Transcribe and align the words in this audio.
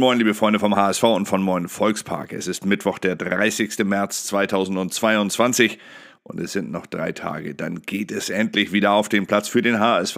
moin, 0.00 0.16
liebe 0.16 0.32
Freunde 0.32 0.58
vom 0.58 0.76
HSV 0.76 1.02
und 1.02 1.26
von 1.26 1.42
Moin 1.42 1.68
Volkspark. 1.68 2.32
Es 2.32 2.48
ist 2.48 2.64
Mittwoch, 2.64 2.98
der 2.98 3.16
30. 3.16 3.80
März 3.84 4.24
2022 4.24 5.78
und 6.22 6.40
es 6.40 6.52
sind 6.52 6.70
noch 6.70 6.86
drei 6.86 7.12
Tage. 7.12 7.54
Dann 7.54 7.82
geht 7.82 8.10
es 8.10 8.30
endlich 8.30 8.72
wieder 8.72 8.92
auf 8.92 9.10
den 9.10 9.26
Platz 9.26 9.48
für 9.48 9.60
den 9.60 9.78
HSV 9.78 10.16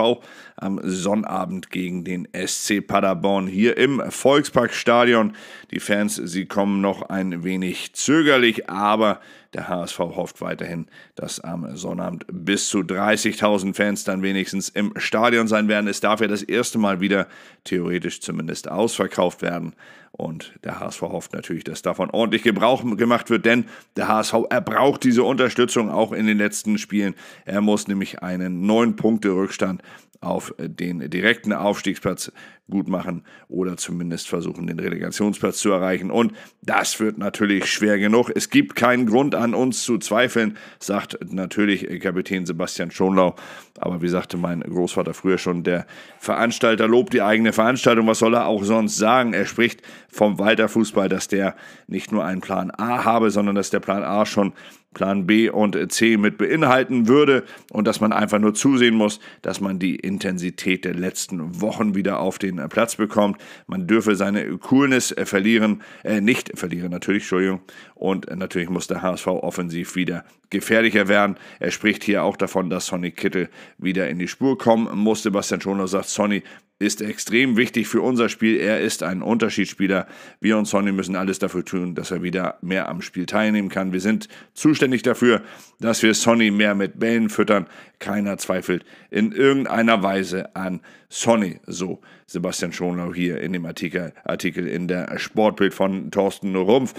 am 0.54 0.78
Sonnabend 0.84 1.72
gegen 1.72 2.04
den 2.04 2.28
SC 2.32 2.86
Paderborn 2.86 3.48
hier 3.48 3.76
im 3.76 4.00
Volksparkstadion. 4.08 5.34
Die 5.72 5.80
Fans, 5.80 6.14
sie 6.14 6.46
kommen 6.46 6.80
noch 6.80 7.02
ein 7.02 7.42
wenig 7.42 7.92
zögerlich, 7.94 8.70
aber 8.70 9.20
der 9.54 9.68
HSV 9.68 9.98
hofft 9.98 10.40
weiterhin, 10.40 10.86
dass 11.14 11.40
am 11.40 11.76
Sonnabend 11.76 12.24
bis 12.30 12.68
zu 12.68 12.78
30.000 12.78 13.74
Fans 13.74 14.04
dann 14.04 14.22
wenigstens 14.22 14.68
im 14.68 14.92
Stadion 14.96 15.48
sein 15.48 15.68
werden. 15.68 15.88
Es 15.88 16.00
darf 16.00 16.20
ja 16.20 16.28
das 16.28 16.42
erste 16.42 16.78
Mal 16.78 17.00
wieder 17.00 17.26
theoretisch 17.64 18.20
zumindest 18.20 18.70
ausverkauft 18.70 19.42
werden. 19.42 19.74
Und 20.12 20.52
der 20.64 20.78
HSV 20.78 21.02
hofft 21.02 21.32
natürlich, 21.32 21.64
dass 21.64 21.82
davon 21.82 22.10
ordentlich 22.10 22.42
Gebrauch 22.42 22.84
gemacht 22.96 23.30
wird, 23.30 23.46
denn 23.46 23.64
der 23.96 24.08
HSV, 24.08 24.34
er 24.50 24.60
braucht 24.60 25.04
diese 25.04 25.22
Unterstützung 25.22 25.90
auch 25.90 26.12
in 26.12 26.26
den 26.26 26.36
letzten 26.38 26.76
Spielen. 26.76 27.14
Er 27.46 27.62
muss 27.62 27.88
nämlich 27.88 28.22
einen 28.22 28.66
neun 28.66 28.96
Punkte 28.96 29.30
Rückstand 29.30 29.82
auf 30.22 30.54
den 30.58 31.10
direkten 31.10 31.52
Aufstiegsplatz 31.52 32.32
gut 32.70 32.88
machen 32.88 33.24
oder 33.48 33.76
zumindest 33.76 34.28
versuchen, 34.28 34.66
den 34.66 34.78
Relegationsplatz 34.78 35.58
zu 35.58 35.70
erreichen. 35.70 36.10
Und 36.10 36.32
das 36.62 37.00
wird 37.00 37.18
natürlich 37.18 37.66
schwer 37.66 37.98
genug. 37.98 38.30
Es 38.34 38.48
gibt 38.50 38.76
keinen 38.76 39.06
Grund 39.06 39.34
an 39.34 39.54
uns 39.54 39.82
zu 39.82 39.98
zweifeln, 39.98 40.56
sagt 40.78 41.18
natürlich 41.32 42.00
Kapitän 42.00 42.46
Sebastian 42.46 42.90
Schonlau. 42.90 43.34
Aber 43.78 44.00
wie 44.00 44.08
sagte 44.08 44.36
mein 44.36 44.60
Großvater 44.60 45.12
früher 45.12 45.38
schon, 45.38 45.64
der 45.64 45.86
Veranstalter 46.18 46.88
lobt 46.88 47.12
die 47.12 47.22
eigene 47.22 47.52
Veranstaltung. 47.52 48.06
Was 48.06 48.20
soll 48.20 48.34
er 48.34 48.46
auch 48.46 48.64
sonst 48.64 48.96
sagen? 48.96 49.34
Er 49.34 49.46
spricht 49.46 49.82
vom 50.08 50.38
Walter 50.38 50.68
Fußball, 50.68 51.08
dass 51.08 51.28
der 51.28 51.56
nicht 51.88 52.12
nur 52.12 52.24
einen 52.24 52.40
Plan 52.40 52.70
A 52.70 53.04
habe, 53.04 53.30
sondern 53.30 53.56
dass 53.56 53.70
der 53.70 53.80
Plan 53.80 54.04
A 54.04 54.24
schon 54.24 54.52
Plan 54.94 55.26
B 55.26 55.48
und 55.48 55.90
C 55.90 56.16
mit 56.16 56.38
beinhalten 56.38 57.08
würde 57.08 57.44
und 57.70 57.86
dass 57.86 58.00
man 58.00 58.12
einfach 58.12 58.38
nur 58.38 58.54
zusehen 58.54 58.94
muss, 58.94 59.20
dass 59.40 59.60
man 59.60 59.78
die 59.78 59.96
Intensität 60.12 60.84
der 60.84 60.94
letzten 60.94 61.60
Wochen 61.60 61.94
wieder 61.94 62.20
auf 62.20 62.38
den 62.38 62.56
Platz 62.68 62.96
bekommt. 62.96 63.38
Man 63.66 63.86
dürfe 63.86 64.14
seine 64.14 64.58
Coolness 64.58 65.14
verlieren, 65.24 65.82
äh, 66.04 66.20
nicht 66.20 66.52
verlieren 66.58 66.90
natürlich, 66.90 67.22
Entschuldigung. 67.22 67.60
Und 67.94 68.28
natürlich 68.34 68.68
muss 68.68 68.86
der 68.86 69.02
HSV 69.02 69.26
offensiv 69.28 69.96
wieder 69.96 70.24
gefährlicher 70.50 71.08
werden. 71.08 71.36
Er 71.60 71.70
spricht 71.70 72.04
hier 72.04 72.22
auch 72.24 72.36
davon, 72.36 72.68
dass 72.68 72.86
Sonny 72.86 73.10
Kittel 73.10 73.48
wieder 73.78 74.08
in 74.08 74.18
die 74.18 74.28
Spur 74.28 74.58
kommen 74.58 74.98
muss. 74.98 75.22
Sebastian 75.22 75.60
Schoner 75.60 75.88
sagt, 75.88 76.08
Sonny 76.08 76.42
ist 76.82 77.00
extrem 77.00 77.56
wichtig 77.56 77.88
für 77.88 78.02
unser 78.02 78.28
Spiel. 78.28 78.58
Er 78.58 78.80
ist 78.80 79.02
ein 79.02 79.22
Unterschiedsspieler. 79.22 80.06
Wir 80.40 80.58
und 80.58 80.66
Sonny 80.66 80.92
müssen 80.92 81.16
alles 81.16 81.38
dafür 81.38 81.64
tun, 81.64 81.94
dass 81.94 82.10
er 82.10 82.22
wieder 82.22 82.58
mehr 82.60 82.88
am 82.88 83.00
Spiel 83.00 83.26
teilnehmen 83.26 83.68
kann. 83.68 83.92
Wir 83.92 84.00
sind 84.00 84.28
zuständig 84.52 85.02
dafür, 85.02 85.42
dass 85.80 86.02
wir 86.02 86.14
Sonny 86.14 86.50
mehr 86.50 86.74
mit 86.74 86.98
Bällen 86.98 87.30
füttern. 87.30 87.66
Keiner 87.98 88.36
zweifelt 88.38 88.84
in 89.10 89.32
irgendeiner 89.32 90.02
Weise 90.02 90.54
an 90.56 90.80
Sonny. 91.08 91.60
So 91.66 92.00
Sebastian 92.26 92.72
Schonlau 92.72 93.14
hier 93.14 93.40
in 93.40 93.52
dem 93.52 93.64
Artikel, 93.64 94.12
Artikel 94.24 94.66
in 94.66 94.88
der 94.88 95.18
Sportbild 95.18 95.74
von 95.74 96.10
Thorsten 96.10 96.56
Rumpf. 96.56 96.94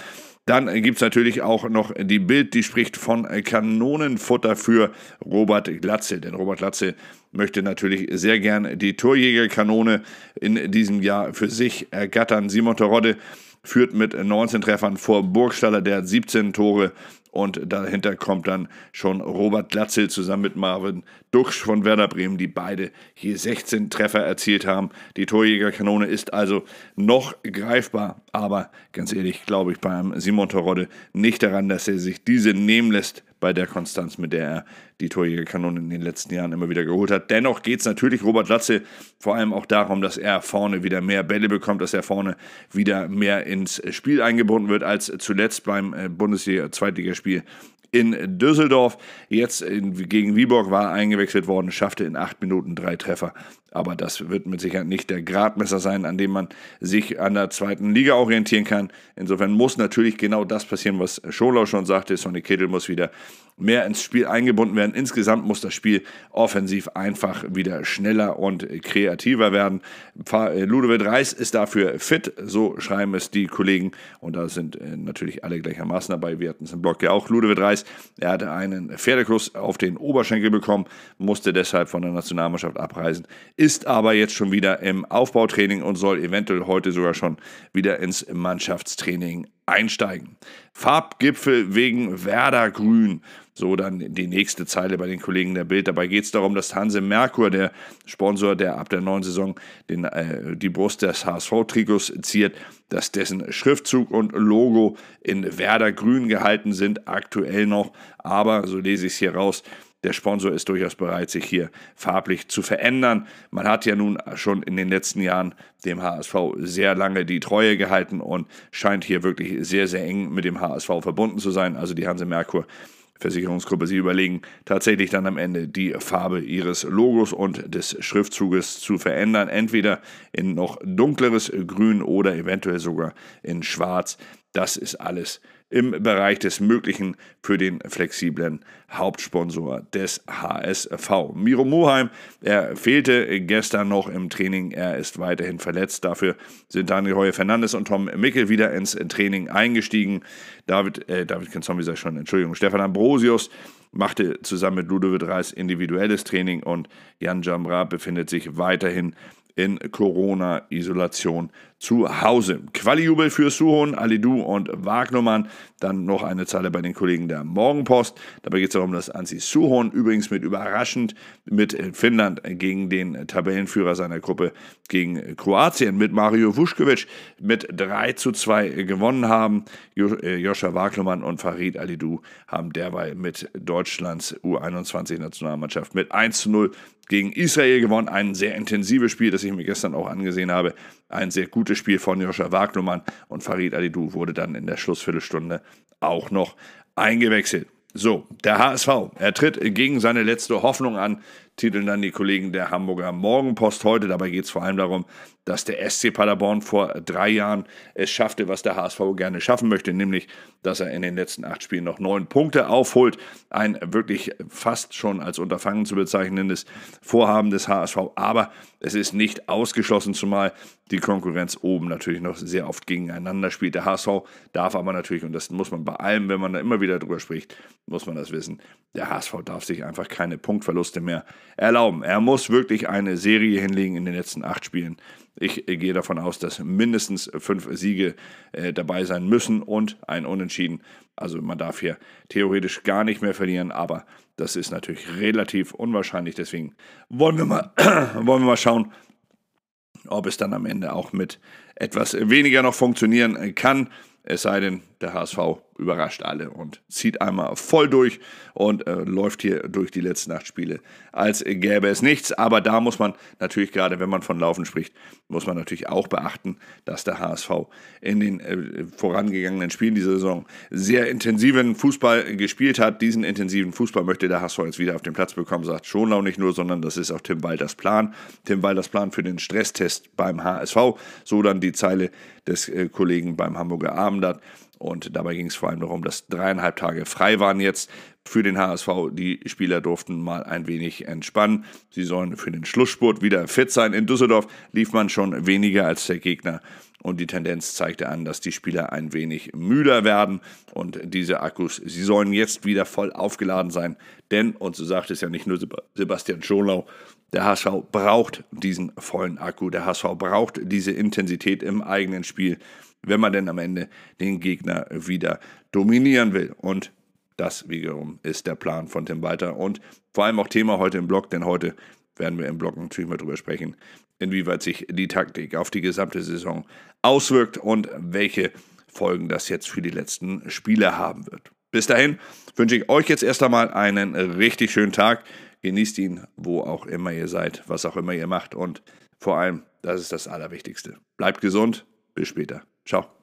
Dann 0.45 0.81
gibt 0.81 0.97
es 0.97 1.01
natürlich 1.01 1.41
auch 1.41 1.69
noch 1.69 1.93
die 1.97 2.19
Bild, 2.19 2.53
die 2.53 2.63
spricht 2.63 2.97
von 2.97 3.25
Kanonenfutter 3.43 4.57
für 4.57 4.91
Robert 5.23 5.81
Glatze. 5.81 6.19
Denn 6.19 6.35
Robert 6.35 6.57
Glatze 6.57 6.95
möchte 7.31 7.63
natürlich 7.63 8.09
sehr 8.11 8.41
gern 8.41 8.77
die 8.77 8.97
Torjägerkanone 8.97 10.03
in 10.39 10.69
diesem 10.69 11.01
Jahr 11.01 11.33
für 11.33 11.49
sich 11.49 11.87
ergattern. 11.91 12.49
Simon 12.49 12.75
Terodde 12.75 13.17
führt 13.63 13.93
mit 13.93 14.13
19 14.13 14.61
Treffern 14.61 14.97
vor 14.97 15.23
Burgstaller, 15.23 15.81
der 15.81 15.97
hat 15.97 16.07
17 16.07 16.53
Tore 16.53 16.91
und 17.33 17.61
dahinter 17.65 18.15
kommt 18.15 18.47
dann 18.47 18.67
schon 18.91 19.19
Robert 19.19 19.71
Glatzel 19.71 20.07
zusammen 20.09 20.43
mit 20.43 20.55
Marvin 20.55 21.03
Duxch 21.31 21.63
von 21.63 21.83
Werder 21.83 22.07
Bremen, 22.07 22.37
die 22.37 22.47
beide 22.47 22.91
hier 23.15 23.37
16 23.37 23.89
Treffer 23.89 24.19
erzielt 24.19 24.67
haben. 24.67 24.91
Die 25.17 25.25
Torjägerkanone 25.25 26.05
ist 26.05 26.31
also 26.31 26.63
noch 26.95 27.33
greifbar, 27.41 28.21
aber 28.31 28.69
ganz 28.91 29.13
ehrlich 29.13 29.45
glaube 29.47 29.71
ich 29.71 29.79
beim 29.79 30.19
Simon 30.19 30.49
Terodde 30.49 30.87
nicht 31.13 31.41
daran, 31.41 31.69
dass 31.69 31.87
er 31.87 31.97
sich 31.97 32.23
diese 32.23 32.51
nehmen 32.51 32.91
lässt 32.91 33.23
bei 33.43 33.51
der 33.51 33.67
Konstanz, 33.67 34.17
mit 34.17 34.31
der 34.31 34.47
er 34.47 34.65
die 35.01 35.09
Torjägerkanone 35.09 35.77
in 35.77 35.89
den 35.89 36.01
letzten 36.01 36.33
Jahren 36.33 36.53
immer 36.53 36.69
wieder 36.69 36.85
geholt 36.85 37.11
hat. 37.11 37.29
Dennoch 37.29 37.61
geht 37.61 37.81
es 37.81 37.85
natürlich 37.85 38.23
Robert 38.23 38.47
Latze 38.47 38.83
vor 39.19 39.35
allem 39.35 39.51
auch 39.51 39.65
darum, 39.65 39.99
dass 39.99 40.15
er 40.15 40.41
vorne 40.41 40.81
wieder 40.83 41.01
mehr 41.01 41.23
Bälle 41.23 41.49
bekommt, 41.49 41.81
dass 41.81 41.93
er 41.93 42.03
vorne 42.03 42.37
wieder 42.71 43.09
mehr 43.09 43.45
ins 43.45 43.81
Spiel 43.93 44.21
eingebunden 44.21 44.69
wird 44.69 44.83
als 44.83 45.11
zuletzt 45.17 45.65
beim 45.65 45.93
äh, 45.93 46.07
Bundesliga-Zweitligaspiel 46.07 47.43
in 47.91 48.39
Düsseldorf. 48.39 48.97
Jetzt 49.27 49.65
gegen 49.67 50.37
Viborg 50.37 50.71
war 50.71 50.85
er 50.85 50.91
eingewechselt 50.91 51.45
worden, 51.45 51.69
schaffte 51.69 52.05
in 52.05 52.15
acht 52.15 52.39
Minuten 52.39 52.75
drei 52.75 52.95
Treffer. 52.95 53.33
Aber 53.73 53.95
das 53.95 54.29
wird 54.29 54.45
mit 54.45 54.61
Sicherheit 54.61 54.87
nicht 54.87 55.09
der 55.09 55.21
Gradmesser 55.21 55.79
sein, 55.79 56.05
an 56.05 56.17
dem 56.17 56.31
man 56.31 56.49
sich 56.79 57.19
an 57.19 57.33
der 57.33 57.49
zweiten 57.49 57.93
Liga 57.93 58.13
orientieren 58.13 58.63
kann. 58.63 58.91
Insofern 59.15 59.51
muss 59.51 59.77
natürlich 59.77 60.17
genau 60.17 60.45
das 60.45 60.65
passieren, 60.65 60.99
was 60.99 61.21
Scholau 61.29 61.65
schon 61.65 61.85
sagte. 61.85 62.15
Sonny 62.17 62.41
Kittel 62.41 62.67
muss 62.67 62.89
wieder 62.89 63.11
mehr 63.57 63.85
ins 63.85 64.01
Spiel 64.01 64.25
eingebunden 64.25 64.75
werden. 64.75 64.95
Insgesamt 64.95 65.45
muss 65.45 65.61
das 65.61 65.73
Spiel 65.73 66.03
offensiv 66.31 66.87
einfach 66.89 67.43
wieder 67.49 67.85
schneller 67.85 68.39
und 68.39 68.67
kreativer 68.83 69.51
werden. 69.51 69.81
Äh, 70.31 70.65
Ludovic 70.65 71.05
Reis 71.05 71.33
ist 71.33 71.55
dafür 71.55 71.99
fit, 71.99 72.33
so 72.43 72.79
schreiben 72.79 73.13
es 73.13 73.29
die 73.29 73.47
Kollegen. 73.47 73.91
Und 74.19 74.35
da 74.35 74.49
sind 74.49 74.75
äh, 74.75 74.97
natürlich 74.97 75.43
alle 75.43 75.59
gleichermaßen 75.59 76.11
dabei. 76.11 76.39
Wir 76.39 76.49
hatten 76.49 76.65
es 76.65 76.73
im 76.73 76.81
Blog 76.81 77.01
ja 77.03 77.11
auch. 77.11 77.29
Ludovic 77.29 77.59
Reis, 77.59 77.85
er 78.19 78.31
hatte 78.31 78.51
einen 78.51 78.97
Pferdekuss 78.97 79.55
auf 79.55 79.77
den 79.77 79.97
Oberschenkel 79.97 80.49
bekommen, 80.49 80.85
musste 81.17 81.53
deshalb 81.53 81.89
von 81.89 82.01
der 82.01 82.11
Nationalmannschaft 82.11 82.77
abreisen, 82.77 83.27
ist 83.63 83.87
aber 83.87 84.11
jetzt 84.11 84.33
schon 84.33 84.51
wieder 84.51 84.81
im 84.81 85.05
Aufbautraining 85.05 85.83
und 85.83 85.95
soll 85.95 86.19
eventuell 86.21 86.65
heute 86.65 86.91
sogar 86.91 87.13
schon 87.13 87.37
wieder 87.71 87.99
ins 87.99 88.27
Mannschaftstraining 88.29 89.47
einsteigen. 89.65 90.35
Farbgipfel 90.73 91.73
wegen 91.73 92.25
Werder 92.25 92.69
Grün. 92.71 93.21
So 93.53 93.77
dann 93.77 94.13
die 94.13 94.27
nächste 94.27 94.65
Zeile 94.65 94.97
bei 94.97 95.07
den 95.07 95.21
Kollegen 95.21 95.55
der 95.55 95.63
Bild. 95.63 95.87
Dabei 95.87 96.07
geht 96.07 96.25
es 96.25 96.31
darum, 96.31 96.55
dass 96.55 96.75
Hanse 96.75 96.99
Merkur, 96.99 97.49
der 97.49 97.71
Sponsor, 98.05 98.57
der 98.57 98.77
ab 98.77 98.89
der 98.89 98.99
neuen 98.99 99.23
Saison 99.23 99.57
den, 99.89 100.03
äh, 100.03 100.57
die 100.57 100.69
Brust 100.69 101.01
des 101.01 101.25
HSV-Trikots 101.25 102.11
ziert, 102.21 102.57
dass 102.89 103.13
dessen 103.13 103.49
Schriftzug 103.53 104.11
und 104.11 104.33
Logo 104.33 104.97
in 105.21 105.57
Werder 105.57 105.93
Grün 105.93 106.27
gehalten 106.27 106.73
sind, 106.73 107.07
aktuell 107.07 107.65
noch. 107.65 107.93
Aber, 108.17 108.67
so 108.67 108.77
lese 108.77 109.05
ich 109.05 109.13
es 109.13 109.19
hier 109.19 109.35
raus, 109.35 109.63
der 110.03 110.13
Sponsor 110.13 110.51
ist 110.51 110.69
durchaus 110.69 110.95
bereit, 110.95 111.29
sich 111.29 111.45
hier 111.45 111.69
farblich 111.95 112.47
zu 112.47 112.61
verändern. 112.61 113.27
Man 113.51 113.67
hat 113.67 113.85
ja 113.85 113.95
nun 113.95 114.17
schon 114.35 114.63
in 114.63 114.75
den 114.75 114.89
letzten 114.89 115.21
Jahren 115.21 115.55
dem 115.85 116.01
HSV 116.01 116.35
sehr 116.57 116.95
lange 116.95 117.25
die 117.25 117.39
Treue 117.39 117.77
gehalten 117.77 118.21
und 118.21 118.47
scheint 118.71 119.03
hier 119.03 119.23
wirklich 119.23 119.67
sehr, 119.67 119.87
sehr 119.87 120.03
eng 120.03 120.33
mit 120.33 120.45
dem 120.45 120.59
HSV 120.59 120.87
verbunden 121.01 121.39
zu 121.39 121.51
sein. 121.51 121.75
Also 121.75 121.93
die 121.93 122.07
Hanse 122.07 122.25
Merkur 122.25 122.65
Versicherungsgruppe, 123.19 123.87
sie 123.87 123.97
überlegen 123.97 124.41
tatsächlich 124.65 125.09
dann 125.09 125.25
am 125.25 125.37
Ende 125.37 125.67
die 125.67 125.93
Farbe 125.97 126.41
ihres 126.41 126.83
Logos 126.83 127.31
und 127.31 127.73
des 127.73 127.95
Schriftzuges 127.99 128.79
zu 128.79 128.97
verändern, 128.97 129.47
entweder 129.47 130.01
in 130.33 130.55
noch 130.55 130.77
dunkleres 130.83 131.51
Grün 131.65 132.01
oder 132.01 132.35
eventuell 132.35 132.79
sogar 132.79 133.13
in 133.41 133.63
Schwarz. 133.63 134.17
Das 134.51 134.77
ist 134.77 134.95
alles 134.95 135.41
im 135.73 136.03
Bereich 136.03 136.37
des 136.37 136.59
Möglichen 136.59 137.17
für 137.41 137.57
den 137.57 137.79
flexiblen 137.87 138.63
Hauptsponsor 138.91 139.81
des 139.91 140.23
HSV. 140.29 141.33
Miro 141.33 141.65
Moheim, 141.65 142.11
er 142.41 142.75
fehlte 142.75 143.41
gestern 143.41 143.87
noch 143.87 144.07
im 144.07 144.29
Training, 144.29 144.69
er 144.69 144.97
ist 144.97 145.17
weiterhin 145.17 145.57
verletzt. 145.57 146.05
Dafür 146.05 146.35
sind 146.69 146.91
Daniel 146.91 147.15
Heuer 147.15 147.33
Fernandes 147.33 147.73
und 147.73 147.87
Tom 147.87 148.07
Mickel 148.15 148.49
wieder 148.49 148.71
ins 148.71 148.91
Training 148.91 149.49
eingestiegen. 149.49 150.21
David, 150.67 151.09
äh, 151.09 151.25
David 151.25 151.51
Kenzon, 151.51 151.79
wie 151.79 151.95
schon, 151.97 152.17
Entschuldigung, 152.17 152.53
Stefan 152.53 152.79
Ambrosius 152.79 153.49
machte 153.91 154.43
zusammen 154.43 154.77
mit 154.77 154.89
Ludovic 154.89 155.27
Reis 155.27 155.51
individuelles 155.51 156.23
Training 156.23 156.61
und 156.61 156.87
Jan 157.19 157.41
Jambra 157.41 157.83
befindet 157.85 158.29
sich 158.29 158.57
weiterhin 158.57 159.15
in 159.55 159.79
Corona-Isolation 159.91 161.51
zu 161.83 162.21
Hause. 162.21 162.61
Quali-Jubel 162.73 163.29
für 163.29 163.51
Suhon, 163.51 163.93
Alidu 163.93 164.41
und 164.41 164.69
Wagnermann. 164.73 165.49
Dann 165.81 166.05
noch 166.05 166.23
eine 166.23 166.45
Zeile 166.45 166.71
bei 166.71 166.81
den 166.81 166.93
Kollegen 166.93 167.27
der 167.27 167.43
Morgenpost. 167.43 168.17
Dabei 168.41 168.59
geht 168.59 168.69
es 168.69 168.73
darum, 168.73 168.93
dass 168.93 169.09
Ansi 169.09 169.39
Suhon 169.41 169.91
übrigens 169.91 170.31
mit 170.31 170.43
überraschend 170.43 171.13
mit 171.43 171.77
Finnland 171.93 172.41
gegen 172.45 172.89
den 172.89 173.27
Tabellenführer 173.27 173.95
seiner 173.95 174.21
Gruppe 174.21 174.53
gegen 174.87 175.35
Kroatien 175.35 175.97
mit 175.97 176.13
Mario 176.13 176.55
Vuskovic 176.55 177.05
mit 177.41 177.67
3 177.69 178.13
zu 178.13 178.31
2 178.31 178.69
gewonnen 178.83 179.27
haben. 179.27 179.65
Äh, 179.97 180.37
Joscha 180.37 180.73
Wagnermann 180.73 181.21
und 181.21 181.41
Farid 181.41 181.77
Alidu 181.77 182.21
haben 182.47 182.71
derweil 182.71 183.15
mit 183.15 183.49
Deutschlands 183.59 184.33
U21-Nationalmannschaft 184.41 185.95
mit 185.95 186.13
1 186.13 186.39
zu 186.39 186.49
0 186.49 186.71
gegen 187.09 187.31
Israel 187.31 187.81
gewonnen. 187.81 188.07
Ein 188.07 188.35
sehr 188.35 188.55
intensives 188.55 189.11
Spiel, 189.11 189.31
das 189.31 189.43
ich 189.43 189.51
mir 189.51 189.65
gestern 189.65 189.93
auch 189.93 190.07
angesehen 190.07 190.51
habe. 190.51 190.73
Ein 191.09 191.31
sehr 191.31 191.47
gutes 191.47 191.72
gutes 191.73 191.79
Spiel 191.79 191.97
von 191.97 192.21
Joscha 192.21 192.51
Wagnumann 192.51 193.01
und 193.29 193.41
Farid 193.41 193.73
Alidou 193.73 194.13
wurde 194.13 194.33
dann 194.33 194.53
in 194.53 194.67
der 194.67 194.77
Schlussviertelstunde 194.77 195.61
auch 196.01 196.29
noch 196.29 196.55
eingewechselt. 196.95 197.67
So, 197.95 198.27
der 198.43 198.59
HSV, 198.59 198.87
er 199.19 199.33
tritt 199.33 199.59
gegen 199.75 199.99
seine 199.99 200.23
letzte 200.23 200.61
Hoffnung 200.61 200.97
an, 200.97 201.21
titeln 201.57 201.85
dann 201.85 202.01
die 202.01 202.11
Kollegen 202.11 202.51
der 202.51 202.71
Hamburger 202.71 203.11
Morgenpost 203.11 203.83
heute. 203.83 204.07
Dabei 204.07 204.29
geht 204.29 204.45
es 204.45 204.49
vor 204.49 204.63
allem 204.63 204.77
darum, 204.77 205.05
dass 205.45 205.65
der 205.65 205.87
SC 205.89 206.11
Paderborn 206.11 206.61
vor 206.61 206.87
drei 207.05 207.29
Jahren 207.29 207.65
es 207.93 208.09
schaffte, 208.09 208.47
was 208.47 208.63
der 208.63 208.75
HSV 208.75 208.99
gerne 209.15 209.41
schaffen 209.41 209.69
möchte, 209.69 209.93
nämlich, 209.93 210.27
dass 210.63 210.79
er 210.79 210.91
in 210.91 211.01
den 211.01 211.15
letzten 211.15 211.45
acht 211.45 211.61
Spielen 211.61 211.83
noch 211.83 211.99
neun 211.99 212.27
Punkte 212.27 212.67
aufholt. 212.67 213.17
Ein 213.49 213.77
wirklich 213.83 214.31
fast 214.49 214.95
schon 214.95 215.19
als 215.21 215.37
Unterfangen 215.37 215.85
zu 215.85 215.95
bezeichnendes 215.95 216.65
Vorhaben 217.01 217.51
des 217.51 217.67
HSV, 217.67 217.97
aber 218.15 218.51
es 218.79 218.95
ist 218.95 219.13
nicht 219.13 219.49
ausgeschlossen, 219.49 220.15
zumal 220.15 220.53
die 220.91 220.97
Konkurrenz 220.97 221.57
oben 221.61 221.87
natürlich 221.87 222.21
noch 222.21 222.35
sehr 222.35 222.67
oft 222.67 222.85
gegeneinander 222.87 223.51
spielt. 223.51 223.75
Der 223.75 223.85
HSV 223.85 224.23
darf 224.51 224.75
aber 224.75 224.93
natürlich, 224.93 225.23
und 225.23 225.31
das 225.31 225.49
muss 225.49 225.71
man 225.71 225.85
bei 225.85 225.93
allem, 225.93 226.29
wenn 226.29 226.39
man 226.39 226.53
da 226.53 226.59
immer 226.59 226.81
wieder 226.81 226.99
drüber 226.99 227.19
spricht, 227.19 227.55
muss 227.85 228.05
man 228.05 228.15
das 228.15 228.31
wissen, 228.31 228.61
der 228.95 229.09
HSV 229.09 229.35
darf 229.45 229.63
sich 229.63 229.85
einfach 229.85 230.07
keine 230.07 230.37
Punktverluste 230.37 231.01
mehr 231.01 231.25
erlauben. 231.57 232.03
Er 232.03 232.19
muss 232.19 232.49
wirklich 232.49 232.89
eine 232.89 233.17
Serie 233.17 233.61
hinlegen 233.61 233.95
in 233.95 234.05
den 234.05 234.13
letzten 234.13 234.43
acht 234.43 234.65
Spielen. 234.65 234.97
Ich 235.39 235.67
äh, 235.67 235.77
gehe 235.77 235.93
davon 235.93 236.19
aus, 236.19 236.37
dass 236.39 236.59
mindestens 236.59 237.31
fünf 237.37 237.67
Siege 237.71 238.15
äh, 238.51 238.73
dabei 238.73 239.05
sein 239.05 239.27
müssen 239.27 239.61
und 239.61 239.97
ein 240.07 240.25
Unentschieden. 240.25 240.83
Also 241.15 241.41
man 241.41 241.57
darf 241.57 241.79
hier 241.79 241.97
theoretisch 242.29 242.83
gar 242.83 243.03
nicht 243.03 243.21
mehr 243.21 243.33
verlieren, 243.33 243.71
aber 243.71 244.05
das 244.35 244.55
ist 244.55 244.71
natürlich 244.71 245.07
relativ 245.19 245.73
unwahrscheinlich. 245.73 246.35
Deswegen 246.35 246.75
wollen 247.09 247.37
wir 247.37 247.45
mal, 247.45 247.71
wollen 248.15 248.41
wir 248.43 248.47
mal 248.47 248.57
schauen, 248.57 248.91
ob 250.07 250.25
es 250.27 250.37
dann 250.37 250.53
am 250.53 250.65
Ende 250.65 250.93
auch 250.93 251.13
mit 251.13 251.39
etwas 251.75 252.13
weniger 252.13 252.61
noch 252.61 252.75
funktionieren 252.75 253.55
kann. 253.55 253.89
Es 254.23 254.43
sei 254.43 254.59
denn, 254.59 254.81
der 255.03 255.13
HSV 255.13 255.37
überrascht 255.77 256.23
alle 256.23 256.49
und 256.49 256.81
zieht 256.87 257.21
einmal 257.21 257.55
voll 257.55 257.89
durch 257.89 258.19
und 258.53 258.87
äh, 258.87 259.03
läuft 259.03 259.41
hier 259.41 259.67
durch 259.67 259.91
die 259.91 260.01
letzten 260.01 260.31
acht 260.31 260.47
Spiele, 260.47 260.79
als 261.11 261.43
gäbe 261.45 261.87
es 261.87 262.01
nichts. 262.01 262.31
Aber 262.31 262.61
da 262.61 262.79
muss 262.79 262.99
man 262.99 263.13
natürlich, 263.39 263.71
gerade 263.71 263.99
wenn 263.99 264.09
man 264.09 264.21
von 264.21 264.39
Laufen 264.39 264.65
spricht, 264.65 264.93
muss 265.27 265.47
man 265.47 265.57
natürlich 265.57 265.89
auch 265.89 266.07
beachten, 266.07 266.57
dass 266.85 267.03
der 267.03 267.19
HSV 267.19 267.51
in 268.01 268.19
den 268.19 268.39
äh, 268.39 268.85
vorangegangenen 268.95 269.69
Spielen 269.69 269.95
dieser 269.95 270.11
Saison 270.11 270.45
sehr 270.69 271.09
intensiven 271.09 271.75
Fußball 271.75 272.35
gespielt 272.35 272.79
hat. 272.79 273.01
Diesen 273.01 273.23
intensiven 273.23 273.73
Fußball 273.73 274.03
möchte 274.03 274.27
der 274.27 274.41
HSV 274.41 274.59
jetzt 274.59 274.79
wieder 274.79 274.95
auf 274.95 275.01
den 275.01 275.13
Platz 275.13 275.33
bekommen, 275.33 275.65
sagt 275.65 275.85
Schonlau 275.85 276.21
nicht 276.21 276.39
nur, 276.39 276.53
sondern 276.53 276.81
das 276.81 276.97
ist 276.97 277.11
auch 277.11 277.21
Tim 277.21 277.43
Walters 277.43 277.75
Plan. 277.75 278.13
Tim 278.45 278.63
Walters 278.63 278.89
Plan 278.89 279.11
für 279.11 279.23
den 279.23 279.39
Stresstest 279.39 280.15
beim 280.15 280.43
HSV. 280.43 280.77
So 281.23 281.41
dann 281.41 281.59
die 281.59 281.71
Zeile 281.71 282.11
des 282.47 282.69
äh, 282.69 282.89
Kollegen 282.89 283.35
beim 283.35 283.57
Hamburger 283.57 283.95
Abendblatt. 283.95 284.41
Und 284.83 285.15
dabei 285.15 285.33
ging 285.33 285.47
es 285.47 285.55
vor 285.55 285.69
allem 285.69 285.79
darum, 285.79 286.03
dass 286.03 286.27
dreieinhalb 286.27 286.75
Tage 286.75 287.05
frei 287.05 287.39
waren 287.39 287.61
jetzt 287.61 287.89
für 288.25 288.43
den 288.43 288.57
HSV. 288.57 288.89
Die 289.13 289.39
Spieler 289.45 289.79
durften 289.79 290.21
mal 290.21 290.43
ein 290.43 290.67
wenig 290.67 291.07
entspannen. 291.07 291.63
Sie 291.89 292.03
sollen 292.03 292.35
für 292.35 292.51
den 292.51 292.65
Schlussspurt 292.65 293.21
wieder 293.21 293.47
fit 293.47 293.71
sein. 293.71 293.93
In 293.93 294.07
Düsseldorf 294.07 294.45
lief 294.73 294.91
man 294.91 295.07
schon 295.07 295.47
weniger 295.47 295.87
als 295.87 296.05
der 296.07 296.19
Gegner. 296.19 296.59
Und 297.01 297.21
die 297.21 297.27
Tendenz 297.27 297.75
zeigte 297.75 298.09
an, 298.09 298.25
dass 298.25 298.41
die 298.41 298.51
Spieler 298.51 298.91
ein 298.91 299.13
wenig 299.13 299.53
müder 299.53 300.03
werden. 300.03 300.41
Und 300.73 300.99
diese 301.01 301.39
Akkus, 301.39 301.77
sie 301.77 302.03
sollen 302.03 302.33
jetzt 302.33 302.65
wieder 302.65 302.83
voll 302.83 303.13
aufgeladen 303.13 303.71
sein. 303.71 303.95
Denn, 304.31 304.51
und 304.51 304.75
so 304.75 304.83
sagt 304.83 305.11
es 305.11 305.21
ja 305.21 305.29
nicht 305.29 305.47
nur 305.47 305.59
Sebastian 305.95 306.43
Schonlau, 306.43 306.85
der 307.31 307.45
HSV 307.45 307.67
braucht 307.89 308.43
diesen 308.51 308.91
vollen 308.97 309.37
Akku. 309.37 309.69
Der 309.69 309.85
HSV 309.85 310.03
braucht 310.17 310.59
diese 310.61 310.91
Intensität 310.91 311.63
im 311.63 311.81
eigenen 311.81 312.25
Spiel 312.25 312.57
wenn 313.05 313.19
man 313.19 313.33
denn 313.33 313.49
am 313.49 313.57
Ende 313.57 313.89
den 314.19 314.39
Gegner 314.39 314.87
wieder 314.89 315.39
dominieren 315.71 316.33
will. 316.33 316.53
Und 316.57 316.91
das 317.37 317.69
wiederum 317.69 318.19
ist 318.23 318.47
der 318.47 318.55
Plan 318.55 318.87
von 318.87 319.05
Tim 319.05 319.21
Walter 319.21 319.57
und 319.57 319.81
vor 320.13 320.25
allem 320.25 320.39
auch 320.39 320.47
Thema 320.47 320.77
heute 320.77 320.97
im 320.97 321.07
Blog, 321.07 321.29
denn 321.29 321.45
heute 321.45 321.75
werden 322.15 322.37
wir 322.37 322.47
im 322.47 322.57
Blog 322.57 322.77
natürlich 322.77 323.09
mal 323.09 323.17
drüber 323.17 323.37
sprechen, 323.37 323.75
inwieweit 324.19 324.61
sich 324.61 324.85
die 324.89 325.07
Taktik 325.07 325.55
auf 325.55 325.71
die 325.71 325.81
gesamte 325.81 326.21
Saison 326.21 326.65
auswirkt 327.01 327.57
und 327.57 327.89
welche 327.97 328.51
Folgen 328.87 329.27
das 329.27 329.49
jetzt 329.49 329.69
für 329.69 329.81
die 329.81 329.89
letzten 329.89 330.49
Spiele 330.49 330.97
haben 330.97 331.25
wird. 331.31 331.51
Bis 331.71 331.87
dahin 331.87 332.19
wünsche 332.55 332.75
ich 332.75 332.89
euch 332.89 333.09
jetzt 333.09 333.23
erst 333.23 333.41
einmal 333.41 333.73
einen 333.73 334.15
richtig 334.15 334.71
schönen 334.71 334.91
Tag. 334.91 335.23
Genießt 335.63 335.97
ihn, 335.97 336.21
wo 336.35 336.61
auch 336.61 336.85
immer 336.85 337.11
ihr 337.11 337.27
seid, 337.27 337.63
was 337.65 337.85
auch 337.85 337.97
immer 337.97 338.13
ihr 338.13 338.27
macht 338.27 338.53
und 338.53 338.83
vor 339.17 339.37
allem, 339.37 339.63
das 339.81 340.01
ist 340.01 340.11
das 340.11 340.27
Allerwichtigste. 340.27 340.97
Bleibt 341.17 341.41
gesund, 341.41 341.85
bis 342.13 342.27
später. 342.27 342.61
Ciao. 342.85 343.22